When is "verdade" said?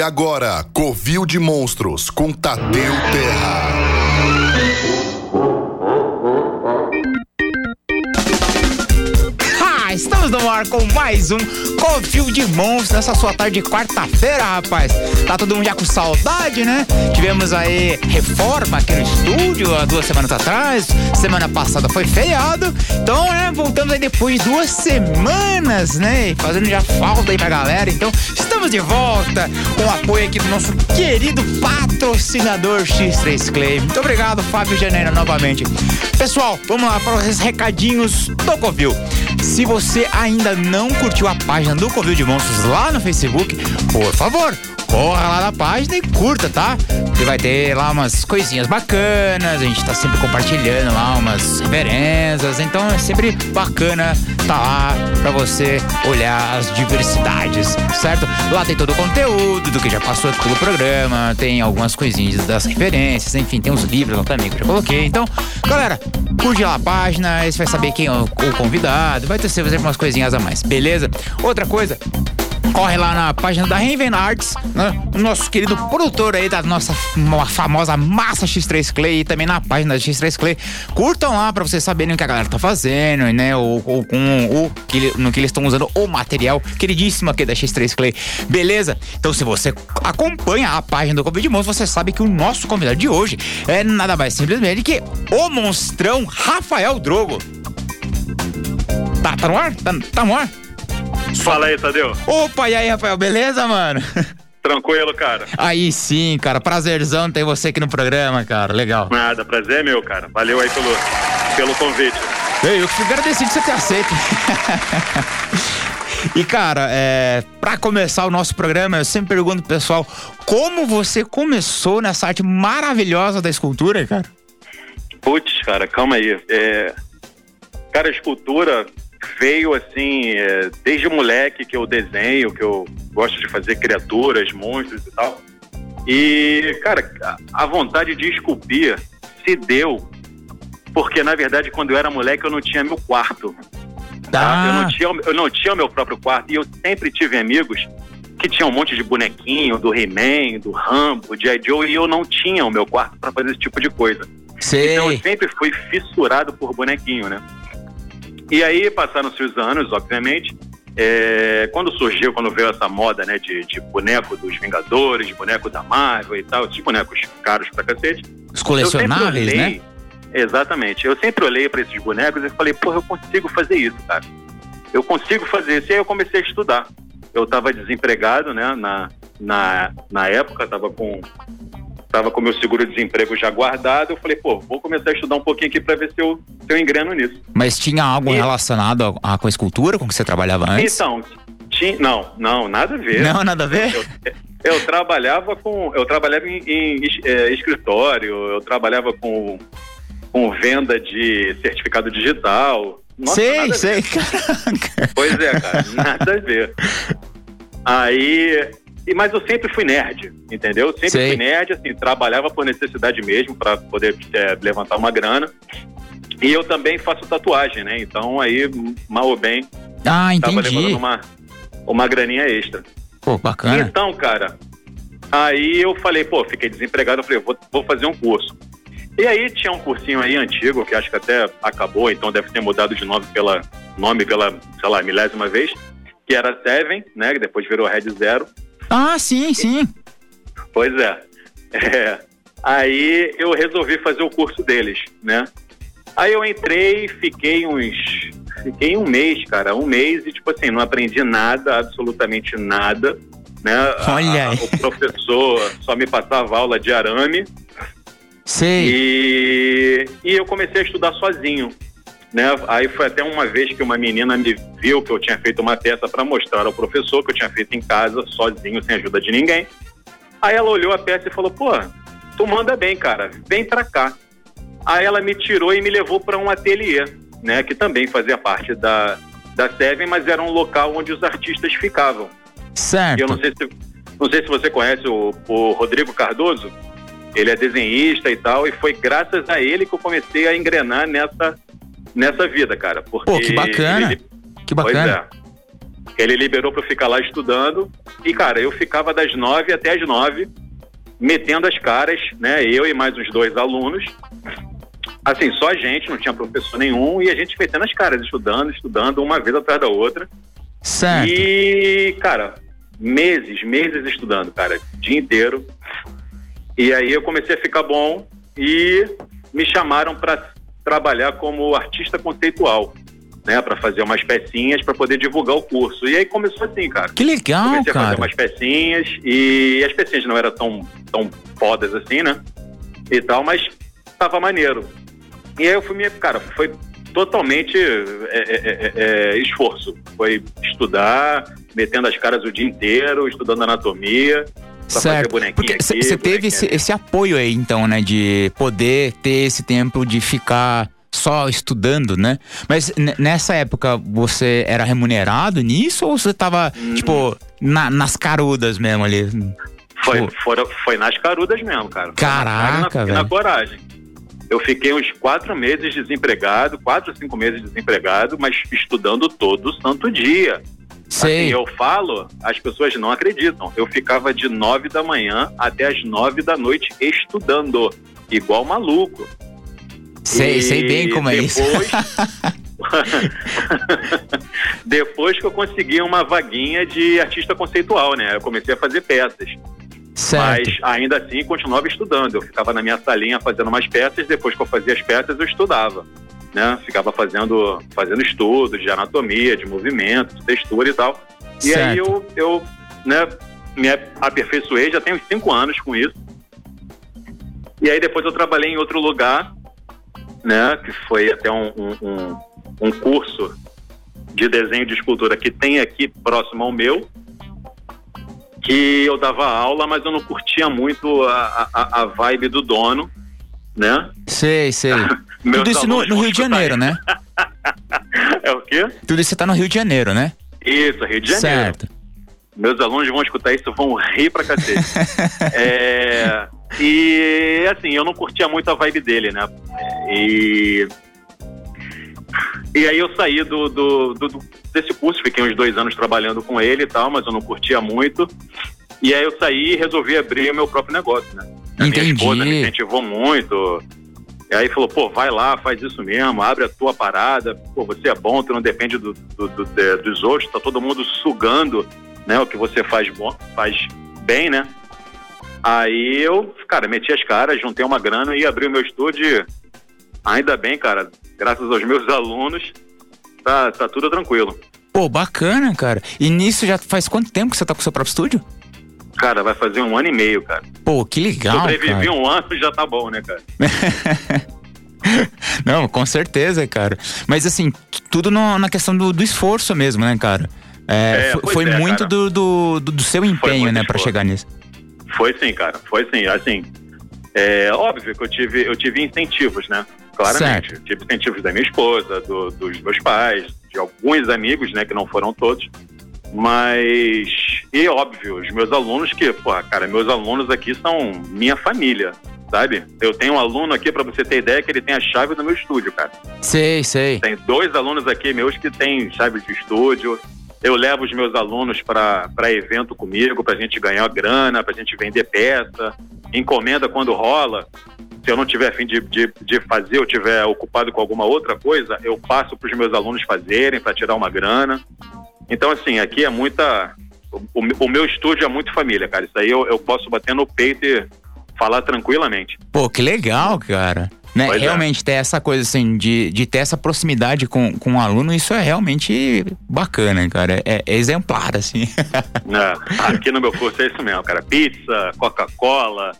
141.34-141.70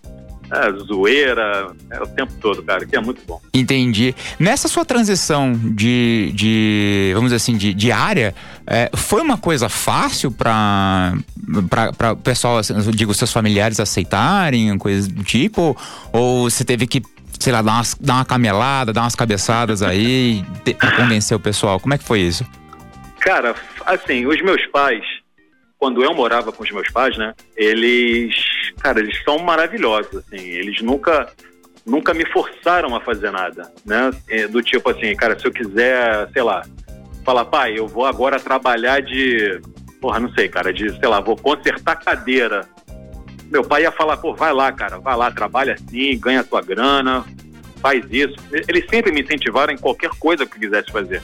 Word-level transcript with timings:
é, 0.52 0.73
zoeira, 0.85 1.73
é 1.90 2.02
o 2.02 2.07
tempo 2.07 2.33
todo, 2.40 2.62
cara, 2.62 2.85
que 2.85 2.97
é 2.97 3.00
muito 3.00 3.23
bom. 3.26 3.40
Entendi. 3.54 4.14
Nessa 4.38 4.69
sua 4.69 4.85
transição 4.85 5.52
de, 5.52 6.33
de 6.35 7.11
vamos 7.14 7.28
dizer 7.28 7.37
assim, 7.37 7.57
de, 7.57 7.73
de 7.73 7.92
área, 7.92 8.35
é, 8.66 8.90
foi 8.95 9.21
uma 9.23 9.38
coisa 9.38 9.69
fácil 9.69 10.30
para 10.30 11.14
para 11.69 12.12
o 12.12 12.16
pessoal, 12.16 12.59
assim, 12.59 12.75
digo, 12.92 13.12
seus 13.12 13.33
familiares 13.33 13.80
aceitarem, 13.80 14.76
coisas 14.78 15.09
do 15.09 15.25
tipo? 15.25 15.76
Ou 16.12 16.49
você 16.49 16.64
teve 16.64 16.87
que, 16.87 17.02
sei 17.40 17.52
lá, 17.52 17.61
dar, 17.61 17.73
umas, 17.73 17.97
dar 18.00 18.14
uma 18.14 18.25
camelada, 18.25 18.92
dar 18.92 19.02
umas 19.02 19.16
cabeçadas 19.16 19.83
aí 19.83 20.45
te- 20.64 20.75
pra 20.75 20.92
convencer 20.92 21.37
o 21.37 21.40
pessoal? 21.40 21.80
Como 21.80 21.92
é 21.95 21.99
que 21.99 22.04
foi 22.04 22.21
isso? 22.21 22.47
Cara, 23.21 23.54
assim, 23.85 24.26
os 24.26 24.40
meus 24.42 24.64
pais, 24.66 25.02
quando 25.80 26.04
eu 26.04 26.14
morava 26.14 26.52
com 26.52 26.62
os 26.62 26.70
meus 26.70 26.88
pais, 26.90 27.16
né, 27.16 27.34
eles, 27.56 28.34
cara, 28.80 29.00
eles 29.00 29.20
são 29.25 29.38
maravilhosos, 29.38 30.14
assim, 30.16 30.37
eles 30.37 30.80
nunca 30.82 31.32
nunca 31.87 32.12
me 32.12 32.26
forçaram 32.26 32.94
a 32.94 33.00
fazer 33.00 33.30
nada, 33.32 33.72
né? 33.84 34.10
É, 34.28 34.46
Do 34.46 34.62
tipo 34.62 34.90
assim, 34.90 35.16
cara, 35.16 35.37
se 35.37 35.46
eu 35.46 35.50
quiser, 35.50 36.28
sei 36.32 36.42
lá, 36.42 36.62
falar, 37.25 37.46
pai, 37.46 37.78
eu 37.78 37.88
vou 37.88 38.04
agora 38.04 38.38
trabalhar 38.38 39.00
de 39.00 39.60
porra, 40.00 40.20
não 40.20 40.32
sei, 40.32 40.49
cara, 40.49 40.72
de, 40.72 40.90
sei 40.99 41.08
lá, 41.08 41.20
vou 41.20 41.37
consertar 41.37 41.96
cadeira. 41.96 42.68
Meu 43.50 43.64
pai 43.64 43.82
ia 43.82 43.92
falar, 43.92 44.16
pô, 44.18 44.34
vai 44.34 44.52
lá, 44.52 44.70
cara, 44.72 44.99
vai 44.99 45.16
lá, 45.16 45.30
trabalha 45.30 45.75
assim, 45.75 46.18
ganha 46.18 46.44
tua 46.44 46.62
grana, 46.62 47.25
faz 47.80 48.04
isso. 48.10 48.37
Eles 48.50 48.87
sempre 48.88 49.10
me 49.10 49.22
incentivaram 49.22 49.72
em 49.72 49.78
qualquer 49.78 50.10
coisa 50.18 50.46
que 50.46 50.58
quisesse 50.58 50.90
fazer. 50.92 51.22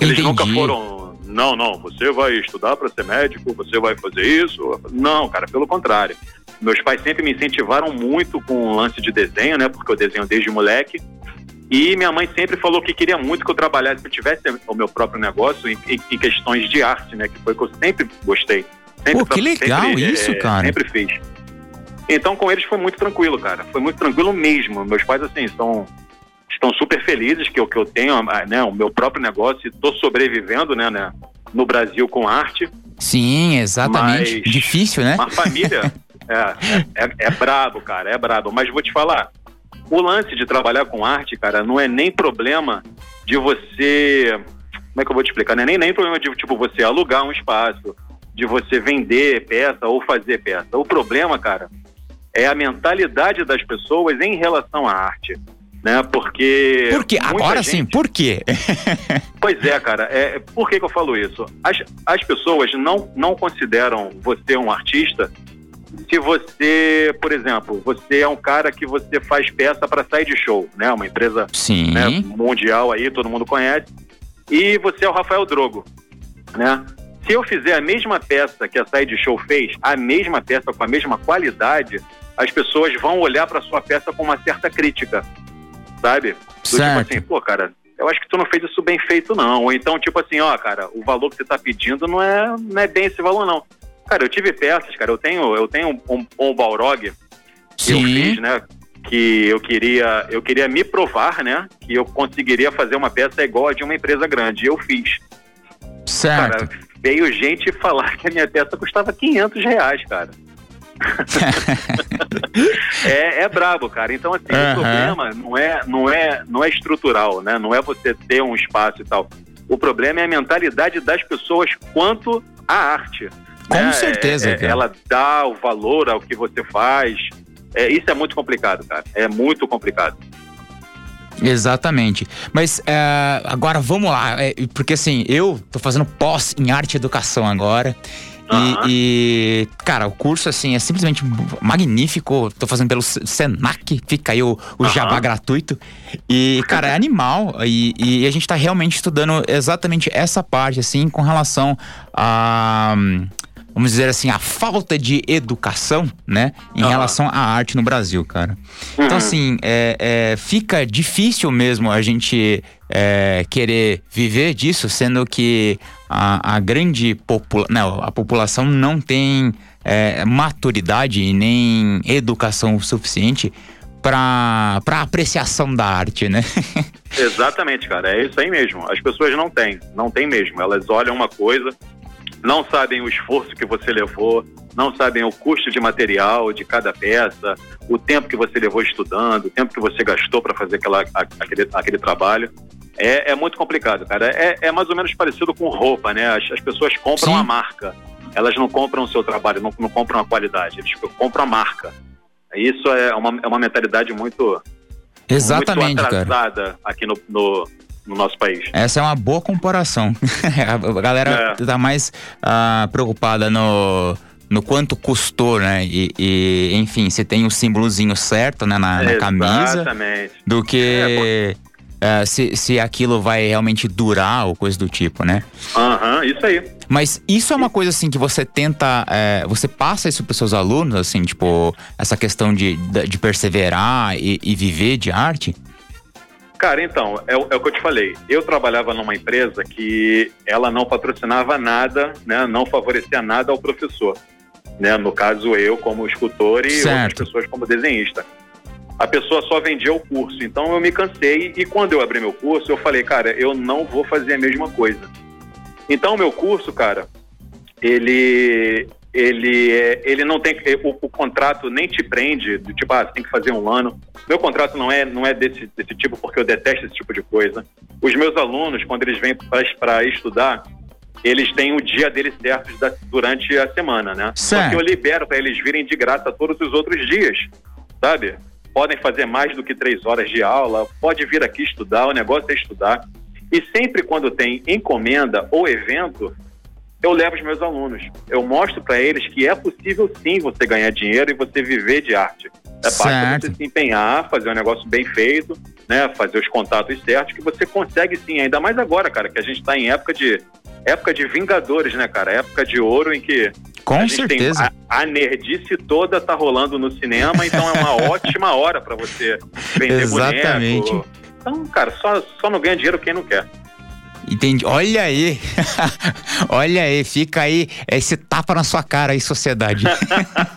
Eles 0.00 0.18
Entendi. 0.18 0.22
nunca 0.22 0.46
foram, 0.46 0.99
não, 1.30 1.56
não, 1.56 1.78
você 1.78 2.10
vai 2.12 2.32
estudar 2.34 2.76
para 2.76 2.88
ser 2.88 3.04
médico, 3.04 3.54
você 3.54 3.78
vai 3.78 3.96
fazer 3.96 4.22
isso. 4.22 4.80
Não, 4.90 5.28
cara, 5.28 5.46
pelo 5.46 5.66
contrário. 5.66 6.16
Meus 6.60 6.80
pais 6.82 7.00
sempre 7.02 7.22
me 7.22 7.32
incentivaram 7.32 7.92
muito 7.92 8.40
com 8.42 8.54
o 8.54 8.74
lance 8.76 9.00
de 9.00 9.10
desenho, 9.10 9.56
né? 9.56 9.68
Porque 9.68 9.90
eu 9.92 9.96
desenho 9.96 10.26
desde 10.26 10.50
moleque. 10.50 11.00
E 11.70 11.96
minha 11.96 12.10
mãe 12.10 12.28
sempre 12.34 12.56
falou 12.56 12.82
que 12.82 12.92
queria 12.92 13.16
muito 13.16 13.44
que 13.44 13.50
eu 13.50 13.54
trabalhasse, 13.54 14.02
que 14.02 14.08
eu 14.08 14.12
tivesse 14.12 14.42
o 14.66 14.74
meu 14.74 14.88
próprio 14.88 15.20
negócio 15.20 15.68
em, 15.68 15.78
em- 15.88 16.18
questões 16.18 16.68
de 16.68 16.82
arte, 16.82 17.14
né? 17.14 17.28
Que 17.28 17.38
foi 17.38 17.52
o 17.52 17.56
que 17.56 17.62
eu 17.64 17.70
sempre 17.82 18.10
gostei. 18.24 18.64
Sempre, 19.06 19.24
Pô, 19.24 19.26
que 19.26 19.40
legal 19.40 19.82
sempre, 19.82 20.12
isso, 20.12 20.30
é, 20.32 20.34
cara. 20.34 20.66
Sempre 20.66 20.88
fiz. 20.90 21.20
Então 22.08 22.34
com 22.34 22.50
eles 22.50 22.64
foi 22.64 22.76
muito 22.76 22.98
tranquilo, 22.98 23.38
cara. 23.38 23.64
Foi 23.70 23.80
muito 23.80 23.96
tranquilo 23.96 24.32
mesmo. 24.32 24.84
Meus 24.84 25.04
pais, 25.04 25.22
assim, 25.22 25.44
estão, 25.44 25.86
estão 26.60 26.72
super 26.74 27.02
felizes 27.02 27.48
que 27.48 27.58
eu, 27.58 27.66
que 27.66 27.78
eu 27.78 27.86
tenho 27.86 28.14
ah, 28.14 28.44
né, 28.46 28.62
o 28.62 28.70
meu 28.70 28.90
próprio 28.90 29.22
negócio 29.22 29.60
e 29.64 29.68
estou 29.68 29.94
sobrevivendo, 29.94 30.76
né, 30.76 30.90
né, 30.90 31.10
no 31.54 31.64
Brasil 31.64 32.06
com 32.06 32.28
arte. 32.28 32.68
Sim, 32.98 33.58
exatamente. 33.58 34.42
Mas- 34.44 34.52
Difícil, 34.52 35.02
né? 35.02 35.14
Uma 35.14 35.30
família 35.30 35.90
é, 36.28 37.04
é, 37.04 37.10
é 37.18 37.30
brabo, 37.30 37.80
cara, 37.80 38.10
é 38.10 38.18
brabo. 38.18 38.52
Mas 38.52 38.68
vou 38.68 38.82
te 38.82 38.92
falar, 38.92 39.30
o 39.90 40.02
lance 40.02 40.36
de 40.36 40.44
trabalhar 40.44 40.84
com 40.84 41.02
arte, 41.02 41.34
cara, 41.36 41.64
não 41.64 41.80
é 41.80 41.88
nem 41.88 42.12
problema 42.12 42.82
de 43.26 43.38
você. 43.38 44.38
Como 44.74 45.00
é 45.00 45.04
que 45.04 45.10
eu 45.10 45.14
vou 45.14 45.22
te 45.22 45.30
explicar? 45.30 45.56
Não 45.56 45.62
é 45.62 45.66
nem, 45.66 45.78
nem 45.78 45.94
problema 45.94 46.20
de 46.20 46.30
tipo 46.36 46.58
você 46.58 46.82
alugar 46.82 47.24
um 47.24 47.32
espaço, 47.32 47.96
de 48.34 48.44
você 48.44 48.78
vender 48.78 49.46
peça 49.46 49.86
ou 49.86 50.02
fazer 50.02 50.38
peça. 50.38 50.76
O 50.76 50.84
problema, 50.84 51.38
cara, 51.38 51.70
é 52.34 52.46
a 52.46 52.54
mentalidade 52.54 53.44
das 53.44 53.62
pessoas 53.62 54.20
em 54.20 54.36
relação 54.36 54.86
à 54.86 54.92
arte. 54.92 55.34
Né? 55.82 56.02
Porque. 56.02 56.88
Por 56.92 57.04
quê? 57.04 57.18
Agora 57.22 57.62
sim, 57.62 57.78
gente- 57.78 57.90
por 57.90 58.08
quê? 58.08 58.42
Pois 59.40 59.64
é, 59.64 59.80
cara. 59.80 60.02
É, 60.10 60.38
por 60.38 60.68
que, 60.68 60.78
que 60.78 60.84
eu 60.84 60.90
falo 60.90 61.16
isso? 61.16 61.46
As, 61.64 61.78
as 62.04 62.22
pessoas 62.22 62.70
não, 62.74 63.10
não 63.16 63.34
consideram 63.34 64.10
você 64.20 64.54
um 64.54 64.70
artista 64.70 65.32
se 66.08 66.18
você, 66.18 67.14
por 67.20 67.32
exemplo, 67.32 67.80
você 67.84 68.20
é 68.20 68.28
um 68.28 68.36
cara 68.36 68.70
que 68.70 68.86
você 68.86 69.20
faz 69.20 69.50
peça 69.50 69.88
para 69.88 70.04
side 70.04 70.36
show, 70.36 70.68
né? 70.76 70.92
Uma 70.92 71.06
empresa 71.06 71.46
Sim. 71.52 71.92
né, 71.92 72.08
mundial 72.24 72.92
aí, 72.92 73.10
todo 73.10 73.28
mundo 73.28 73.44
conhece. 73.44 73.86
E 74.50 74.78
você 74.78 75.04
é 75.04 75.08
o 75.08 75.12
Rafael 75.12 75.44
Drogo, 75.44 75.84
né? 76.56 76.84
Se 77.26 77.32
eu 77.32 77.42
fizer 77.44 77.74
a 77.74 77.80
mesma 77.80 78.18
peça 78.18 78.66
que 78.66 78.78
a 78.78 78.84
Side 78.84 79.16
Show 79.22 79.38
fez, 79.46 79.72
a 79.82 79.96
mesma 79.96 80.40
peça 80.40 80.72
com 80.72 80.82
a 80.82 80.88
mesma 80.88 81.18
qualidade, 81.18 82.00
as 82.36 82.50
pessoas 82.50 82.92
vão 83.00 83.20
olhar 83.20 83.46
para 83.46 83.60
sua 83.60 83.80
peça 83.80 84.12
com 84.12 84.24
uma 84.24 84.38
certa 84.42 84.70
crítica, 84.70 85.24
sabe? 86.00 86.32
Do 86.32 86.38
tipo 86.62 86.82
assim, 86.82 87.20
pô, 87.20 87.40
cara, 87.40 87.72
eu 87.98 88.08
acho 88.08 88.20
que 88.20 88.28
tu 88.28 88.38
não 88.38 88.46
fez 88.46 88.64
isso 88.64 88.80
bem 88.80 88.98
feito, 88.98 89.34
não. 89.34 89.64
Ou 89.64 89.72
então, 89.72 89.98
tipo 89.98 90.18
assim, 90.18 90.40
ó, 90.40 90.56
cara, 90.56 90.88
o 90.94 91.04
valor 91.04 91.28
que 91.30 91.36
você 91.36 91.44
tá 91.44 91.58
pedindo 91.58 92.06
não 92.06 92.22
é, 92.22 92.56
não 92.58 92.80
é 92.82 92.86
bem 92.86 93.04
esse 93.04 93.20
valor, 93.20 93.44
não. 93.44 93.62
Cara, 94.08 94.24
eu 94.24 94.28
tive 94.28 94.52
peças, 94.52 94.96
cara, 94.96 95.10
eu 95.10 95.18
tenho, 95.18 95.54
eu 95.54 95.68
tenho 95.68 96.00
um, 96.08 96.26
um 96.38 96.54
Balrog 96.54 97.12
que 97.76 97.92
eu 97.92 97.98
fiz, 97.98 98.38
né? 98.38 98.62
Que 99.04 99.46
eu 99.46 99.60
queria, 99.60 100.26
eu 100.30 100.42
queria 100.42 100.66
me 100.66 100.82
provar, 100.82 101.44
né? 101.44 101.68
Que 101.80 101.94
eu 101.94 102.04
conseguiria 102.04 102.72
fazer 102.72 102.96
uma 102.96 103.10
peça 103.10 103.44
igual 103.44 103.68
a 103.68 103.72
de 103.72 103.84
uma 103.84 103.94
empresa 103.94 104.26
grande. 104.26 104.64
E 104.64 104.68
eu 104.68 104.78
fiz. 104.78 105.18
Certo. 106.06 106.52
Cara, 106.52 106.68
veio 107.00 107.32
gente 107.32 107.70
falar 107.72 108.16
que 108.18 108.28
a 108.28 108.30
minha 108.30 108.48
peça 108.48 108.76
custava 108.76 109.12
500 109.12 109.62
reais, 109.62 110.04
cara. 110.06 110.30
é, 113.04 113.42
é 113.42 113.48
brabo, 113.48 113.88
cara. 113.88 114.12
Então, 114.12 114.34
assim, 114.34 114.44
Aham. 114.52 114.72
o 114.72 114.74
problema 114.74 115.30
não 115.34 115.58
é, 115.58 115.80
não, 115.86 116.10
é, 116.10 116.42
não 116.48 116.64
é 116.64 116.68
estrutural, 116.68 117.42
né? 117.42 117.58
Não 117.58 117.74
é 117.74 117.80
você 117.80 118.14
ter 118.14 118.42
um 118.42 118.54
espaço 118.54 119.02
e 119.02 119.04
tal. 119.04 119.28
O 119.68 119.78
problema 119.78 120.20
é 120.20 120.24
a 120.24 120.28
mentalidade 120.28 121.00
das 121.00 121.22
pessoas 121.22 121.70
quanto 121.92 122.42
à 122.66 122.74
arte. 122.74 123.28
Com 123.68 123.78
né? 123.78 123.92
certeza, 123.92 124.50
É- 124.50 124.52
é- 124.52 124.56
cara. 124.56 124.72
Ela 124.72 124.92
dá 125.08 125.46
o 125.46 125.54
valor 125.54 126.08
ao 126.08 126.20
que 126.20 126.34
você 126.34 126.64
faz. 126.64 127.16
É, 127.74 127.88
isso 127.88 128.10
é 128.10 128.14
muito 128.14 128.34
complicado, 128.34 128.84
cara. 128.84 129.04
É 129.14 129.28
muito 129.28 129.66
complicado. 129.68 130.16
Exatamente. 131.42 132.26
Mas 132.52 132.82
é, 132.86 133.40
agora 133.44 133.80
vamos 133.80 134.10
lá, 134.10 134.42
é, 134.42 134.54
porque 134.74 134.94
assim, 134.94 135.24
eu 135.28 135.60
tô 135.70 135.78
fazendo 135.78 136.04
pós 136.04 136.54
em 136.58 136.70
arte 136.70 136.94
e 136.94 136.96
educação 136.96 137.46
agora. 137.46 137.96
E, 138.52 138.54
Aham. 138.56 138.82
e, 138.88 139.68
cara, 139.84 140.06
o 140.08 140.10
curso, 140.10 140.48
assim, 140.48 140.74
é 140.74 140.78
simplesmente 140.78 141.22
magnífico. 141.60 142.50
Tô 142.58 142.66
fazendo 142.66 142.88
pelo 142.88 143.02
Se- 143.02 143.24
Senac, 143.24 144.00
fica 144.06 144.32
aí 144.32 144.42
o, 144.42 144.58
o 144.78 144.84
Aham. 144.84 144.92
jabá 144.92 145.20
gratuito. 145.20 145.78
E, 146.28 146.62
cara, 146.66 146.88
é 146.88 146.94
animal. 146.94 147.54
E, 147.64 147.94
e 147.98 148.26
a 148.26 148.30
gente 148.30 148.46
tá 148.46 148.54
realmente 148.54 148.96
estudando 148.96 149.42
exatamente 149.48 150.10
essa 150.12 150.42
parte, 150.42 150.80
assim, 150.80 151.08
com 151.08 151.22
relação 151.22 151.76
a. 152.12 152.94
hum, 152.96 153.26
Vamos 153.80 153.92
dizer 153.92 154.10
assim, 154.10 154.28
a 154.28 154.38
falta 154.38 154.98
de 154.98 155.22
educação, 155.26 156.06
né? 156.26 156.52
Em 156.74 156.82
Aham. 156.82 156.90
relação 156.90 157.26
à 157.28 157.38
arte 157.38 157.76
no 157.78 157.82
Brasil, 157.82 158.22
cara. 158.26 158.54
Então, 158.92 159.06
Uhum. 159.12 159.16
assim, 159.16 159.56
é, 159.62 159.96
é, 160.32 160.36
fica 160.36 160.84
difícil 160.84 161.50
mesmo 161.50 161.90
a 161.90 162.02
gente 162.02 162.62
é, 162.90 163.42
querer 163.48 164.02
viver 164.12 164.52
disso, 164.52 164.86
sendo 164.90 165.24
que 165.24 165.78
a, 166.10 166.56
a 166.56 166.60
grande 166.60 167.14
popula 167.26 167.64
não, 167.70 168.02
a 168.02 168.12
população 168.12 168.66
não 168.66 169.00
tem 169.00 169.50
é, 169.82 170.26
maturidade 170.26 171.22
e 171.22 171.32
nem 171.32 172.02
educação 172.04 172.78
suficiente 172.80 173.50
para 174.02 174.82
apreciação 175.00 175.74
da 175.74 175.86
arte, 175.86 176.28
né? 176.28 176.44
Exatamente, 177.16 177.88
cara. 177.88 178.10
É 178.14 178.26
isso 178.26 178.38
aí 178.38 178.50
mesmo. 178.50 178.84
As 178.92 179.00
pessoas 179.00 179.34
não 179.34 179.48
têm, 179.48 179.80
não 179.94 180.10
têm 180.10 180.26
mesmo. 180.26 180.60
Elas 180.60 180.88
olham 180.90 181.14
uma 181.14 181.28
coisa, 181.28 181.70
não 182.42 182.64
sabem 182.64 183.00
o 183.00 183.08
esforço 183.08 183.54
que 183.54 183.66
você 183.66 183.92
levou, 183.92 184.44
não 184.74 184.94
sabem 184.94 185.24
o 185.24 185.30
custo 185.30 185.70
de 185.70 185.80
material 185.80 186.52
de 186.52 186.64
cada 186.64 186.92
peça, 186.92 187.54
o 187.88 187.98
tempo 187.98 188.28
que 188.28 188.36
você 188.36 188.58
levou 188.58 188.82
estudando, 188.82 189.46
o 189.46 189.50
tempo 189.50 189.74
que 189.74 189.80
você 189.80 190.02
gastou 190.02 190.40
para 190.40 190.54
fazer 190.54 190.76
aquela, 190.76 191.04
aquele, 191.14 191.68
aquele 191.72 191.98
trabalho. 191.98 192.50
É, 192.96 193.32
é 193.32 193.34
muito 193.34 193.56
complicado, 193.56 194.06
cara. 194.06 194.30
É, 194.30 194.56
é 194.60 194.72
mais 194.72 194.88
ou 194.88 194.96
menos 194.96 195.14
parecido 195.14 195.54
com 195.54 195.68
roupa, 195.68 196.12
né? 196.12 196.36
As, 196.36 196.50
as 196.52 196.60
pessoas 196.60 196.96
compram 196.96 197.32
Sim. 197.32 197.40
a 197.40 197.42
marca. 197.42 197.94
Elas 198.34 198.54
não 198.56 198.68
compram 198.68 199.02
o 199.02 199.08
seu 199.08 199.24
trabalho, 199.24 199.60
não, 199.60 199.72
não 199.78 199.88
compram 199.88 200.20
a 200.20 200.24
qualidade. 200.24 200.78
Eles 200.78 200.92
compram 201.18 201.44
a 201.44 201.46
marca. 201.46 201.92
Isso 202.54 202.88
é 202.88 203.14
uma, 203.14 203.40
é 203.42 203.46
uma 203.46 203.58
mentalidade 203.58 204.12
muito, 204.12 204.62
Exatamente, 205.28 205.86
muito 205.86 206.02
cara. 206.02 206.22
atrasada 206.22 206.78
aqui 206.84 207.06
no, 207.06 207.18
no, 207.28 207.68
no 208.06 208.16
nosso 208.16 208.36
país. 208.38 208.60
Essa 208.72 209.00
é 209.00 209.02
uma 209.02 209.14
boa 209.14 209.40
comparação. 209.40 210.14
a 210.96 211.00
galera 211.00 211.56
É. 211.58 211.64
tá 211.64 211.78
mais 211.78 212.12
ah, 212.42 212.88
preocupada 212.90 213.48
no, 213.50 214.16
no 214.48 214.62
quanto 214.62 214.96
custou, 214.96 215.60
né? 215.60 215.84
E, 215.84 216.10
e, 216.18 216.70
enfim, 216.74 217.08
se 217.10 217.24
tem 217.24 217.46
o 217.46 217.50
símbolozinho 217.50 218.16
certo 218.16 218.66
né, 218.66 218.78
na, 218.78 219.02
na 219.02 219.16
camisa, 219.16 219.84
do 220.46 220.62
que 220.64 221.56
eh, 222.00 222.24
se, 222.26 222.56
se 222.56 222.80
aquilo 222.80 223.20
vai 223.20 223.46
realmente 223.46 223.86
durar 223.86 224.46
ou 224.46 224.56
coisa 224.56 224.78
do 224.78 224.88
tipo, 224.88 225.24
né? 225.24 225.42
Aham, 225.76 226.24
isso 226.24 226.44
aí. 226.44 226.62
Mas 226.88 227.22
isso 227.28 227.52
é 227.52 227.56
uma 227.56 227.70
coisa 227.70 227.90
assim 227.90 228.10
que 228.10 228.18
você 228.18 228.44
tenta, 228.44 229.04
eh, 229.08 229.44
você 229.46 229.68
passa 229.68 230.08
isso 230.08 230.24
para 230.24 230.34
seus 230.34 230.52
alunos, 230.52 230.96
assim, 230.96 231.22
tipo, 231.22 231.76
essa 231.96 232.16
questão 232.16 232.52
de, 232.52 232.76
de 233.06 233.18
perseverar 233.18 234.16
e, 234.16 234.40
e 234.42 234.56
viver 234.56 234.96
de 234.96 235.12
arte? 235.12 235.54
Cara, 236.60 236.82
então, 236.84 237.18
é, 237.26 237.34
o- 237.34 237.46
é 237.50 237.56
o 237.56 237.60
que 237.60 237.68
eu 237.68 237.72
te 237.72 237.80
falei. 237.80 238.14
Eu 238.28 238.42
trabalhava 238.42 238.92
numa 238.92 239.14
empresa 239.14 239.64
que 239.64 240.30
ela 240.44 240.70
não 240.70 240.84
patrocinava 240.84 241.56
nada, 241.56 242.12
né? 242.26 242.46
Não 242.46 242.66
favorecia 242.66 243.22
nada 243.22 243.50
ao 243.50 243.56
professor. 243.58 244.14
Né? 244.78 244.94
No 244.98 245.10
caso, 245.10 245.56
eu 245.56 245.78
como 245.78 246.06
escultor 246.06 246.66
e 246.66 246.70
Certo. 246.70 247.12
outras 247.12 247.28
pessoas 247.28 247.46
como 247.46 247.66
desenhista. 247.66 248.26
A 248.98 249.06
pessoa 249.06 249.40
só 249.40 249.58
vendia 249.58 249.90
o 249.94 250.00
curso. 250.00 250.44
Então 250.44 250.74
eu 250.74 250.80
me 250.80 250.92
cansei 250.92 251.54
e 251.56 251.64
quando 251.64 251.94
eu 251.94 252.02
abri 252.02 252.20
meu 252.20 252.32
curso, 252.34 252.70
eu 252.70 252.76
falei, 252.76 253.02
cara, 253.02 253.30
eu 253.30 253.54
não 253.54 253.86
vou 253.86 254.04
fazer 254.04 254.34
a 254.34 254.38
mesma 254.38 254.68
coisa. 254.70 255.00
Então 255.88 256.14
o 256.14 256.18
meu 256.18 256.30
curso, 256.30 256.70
cara, 256.74 257.08
ele 257.80 258.86
ele 259.12 259.72
é- 259.72 260.00
ele 260.04 260.24
não 260.24 260.38
tem 260.38 260.56
o, 260.84 260.96
o 261.06 261.08
contrato 261.08 261.68
nem 261.68 261.86
te 261.88 262.02
prende 262.02 262.58
do 262.58 262.72
tipo 262.72 262.92
ah 262.92 263.04
você 263.04 263.12
tem 263.12 263.22
que 263.22 263.30
fazer 263.30 263.52
um 263.52 263.68
ano. 263.68 263.98
Meu 264.28 264.38
contrato 264.38 264.76
não 264.76 264.90
é 264.90 265.04
não 265.04 265.26
é 265.26 265.34
desse, 265.34 265.68
desse 265.76 265.94
tipo 265.96 266.16
porque 266.16 266.38
eu 266.38 266.44
detesto 266.44 266.86
esse 266.86 266.94
tipo 266.94 267.12
de 267.12 267.22
coisa. 267.22 267.64
Os 268.00 268.14
meus 268.14 268.36
alunos 268.36 268.84
quando 268.84 269.02
eles 269.02 269.18
vêm 269.18 269.34
para 269.34 270.04
estudar 270.08 270.62
eles 271.24 271.52
têm 271.52 271.74
o 271.74 271.80
dia 271.82 272.08
deles 272.08 272.32
certos 272.40 272.78
da- 272.78 272.94
durante 273.10 273.56
a 273.58 273.70
semana 273.74 274.14
né? 274.14 274.32
Só 274.36 274.56
Certo. 274.56 274.70
que 274.70 274.76
eu 274.76 274.80
libero 274.80 275.26
para 275.26 275.36
eles 275.38 275.58
virem 275.62 275.84
de 275.84 275.96
graça 275.96 276.30
todos 276.32 276.58
os 276.60 276.72
outros 276.72 277.04
dias 277.08 277.36
sabe? 278.02 278.36
Podem 278.72 278.96
fazer 278.98 279.26
mais 279.26 279.54
do 279.56 279.64
que 279.64 279.74
três 279.74 280.06
horas 280.06 280.30
de 280.30 280.42
aula 280.42 280.86
pode 281.00 281.26
vir 281.26 281.42
aqui 281.42 281.64
estudar 281.64 282.06
o 282.06 282.12
negócio 282.12 282.48
é 282.50 282.54
estudar. 282.54 283.00
E 283.52 283.60
sempre 283.76 284.04
quando 284.04 284.30
tem 284.30 284.62
encomenda 284.68 285.48
ou 285.50 285.66
evento 285.68 286.32
eu 287.02 287.12
levo 287.12 287.36
os 287.36 287.42
meus 287.42 287.62
alunos. 287.62 288.02
Eu 288.28 288.42
mostro 288.42 288.82
para 288.82 289.00
eles 289.00 289.26
que 289.28 289.48
é 289.48 289.54
possível 289.54 290.10
sim 290.22 290.38
você 290.38 290.66
ganhar 290.66 290.90
dinheiro 290.90 291.30
e 291.30 291.34
você 291.34 291.62
viver 291.62 292.02
de 292.02 292.14
arte. 292.14 292.50
É 292.84 292.90
basta 292.90 293.40
você 293.40 293.54
se 293.54 293.64
empenhar, 293.64 294.28
fazer 294.28 294.50
um 294.50 294.54
negócio 294.54 294.88
bem 294.88 295.04
feito, 295.04 295.56
né? 295.88 296.08
Fazer 296.14 296.38
os 296.38 296.48
contatos 296.48 297.00
certos, 297.02 297.34
que 297.34 297.42
você 297.42 297.66
consegue 297.66 298.16
sim, 298.16 298.40
ainda 298.40 298.60
mais 298.60 298.78
agora, 298.78 299.10
cara, 299.10 299.28
que 299.28 299.38
a 299.38 299.42
gente 299.42 299.60
está 299.60 299.76
em 299.76 299.90
época 299.90 300.14
de 300.14 300.40
época 300.84 301.12
de 301.12 301.26
Vingadores, 301.26 301.94
né, 301.94 302.08
cara? 302.08 302.32
Época 302.32 302.64
de 302.64 302.80
ouro 302.80 303.12
em 303.12 303.20
que 303.20 303.52
com 303.84 304.08
certeza. 304.08 304.72
a, 304.88 305.00
a, 305.00 305.06
nerdice 305.06 305.76
toda 305.76 306.20
tá 306.20 306.34
rolando 306.34 306.78
no 306.78 306.90
cinema, 306.90 307.44
então 307.44 307.68
é 307.68 307.72
uma 307.78 307.96
ótima 308.10 308.54
hora 308.54 308.80
para 308.80 308.94
você 308.94 309.38
vender 309.76 310.02
Exatamente. 310.02 310.90
boneco. 310.90 311.08
Então, 311.40 311.66
cara, 311.66 311.90
só, 311.92 312.22
só 312.40 312.50
não 312.50 312.60
ganha 312.60 312.76
dinheiro 312.76 312.98
quem 312.98 313.14
não 313.14 313.22
quer. 313.22 313.46
Entendi. 314.30 314.64
Olha 314.64 315.02
aí. 315.02 315.40
Olha 316.48 316.82
aí, 316.82 317.02
fica 317.02 317.42
aí 317.42 317.68
esse 317.90 318.16
tapa 318.16 318.54
na 318.54 318.62
sua 318.62 318.82
cara 318.82 319.12
aí, 319.12 319.20
sociedade. 319.20 319.84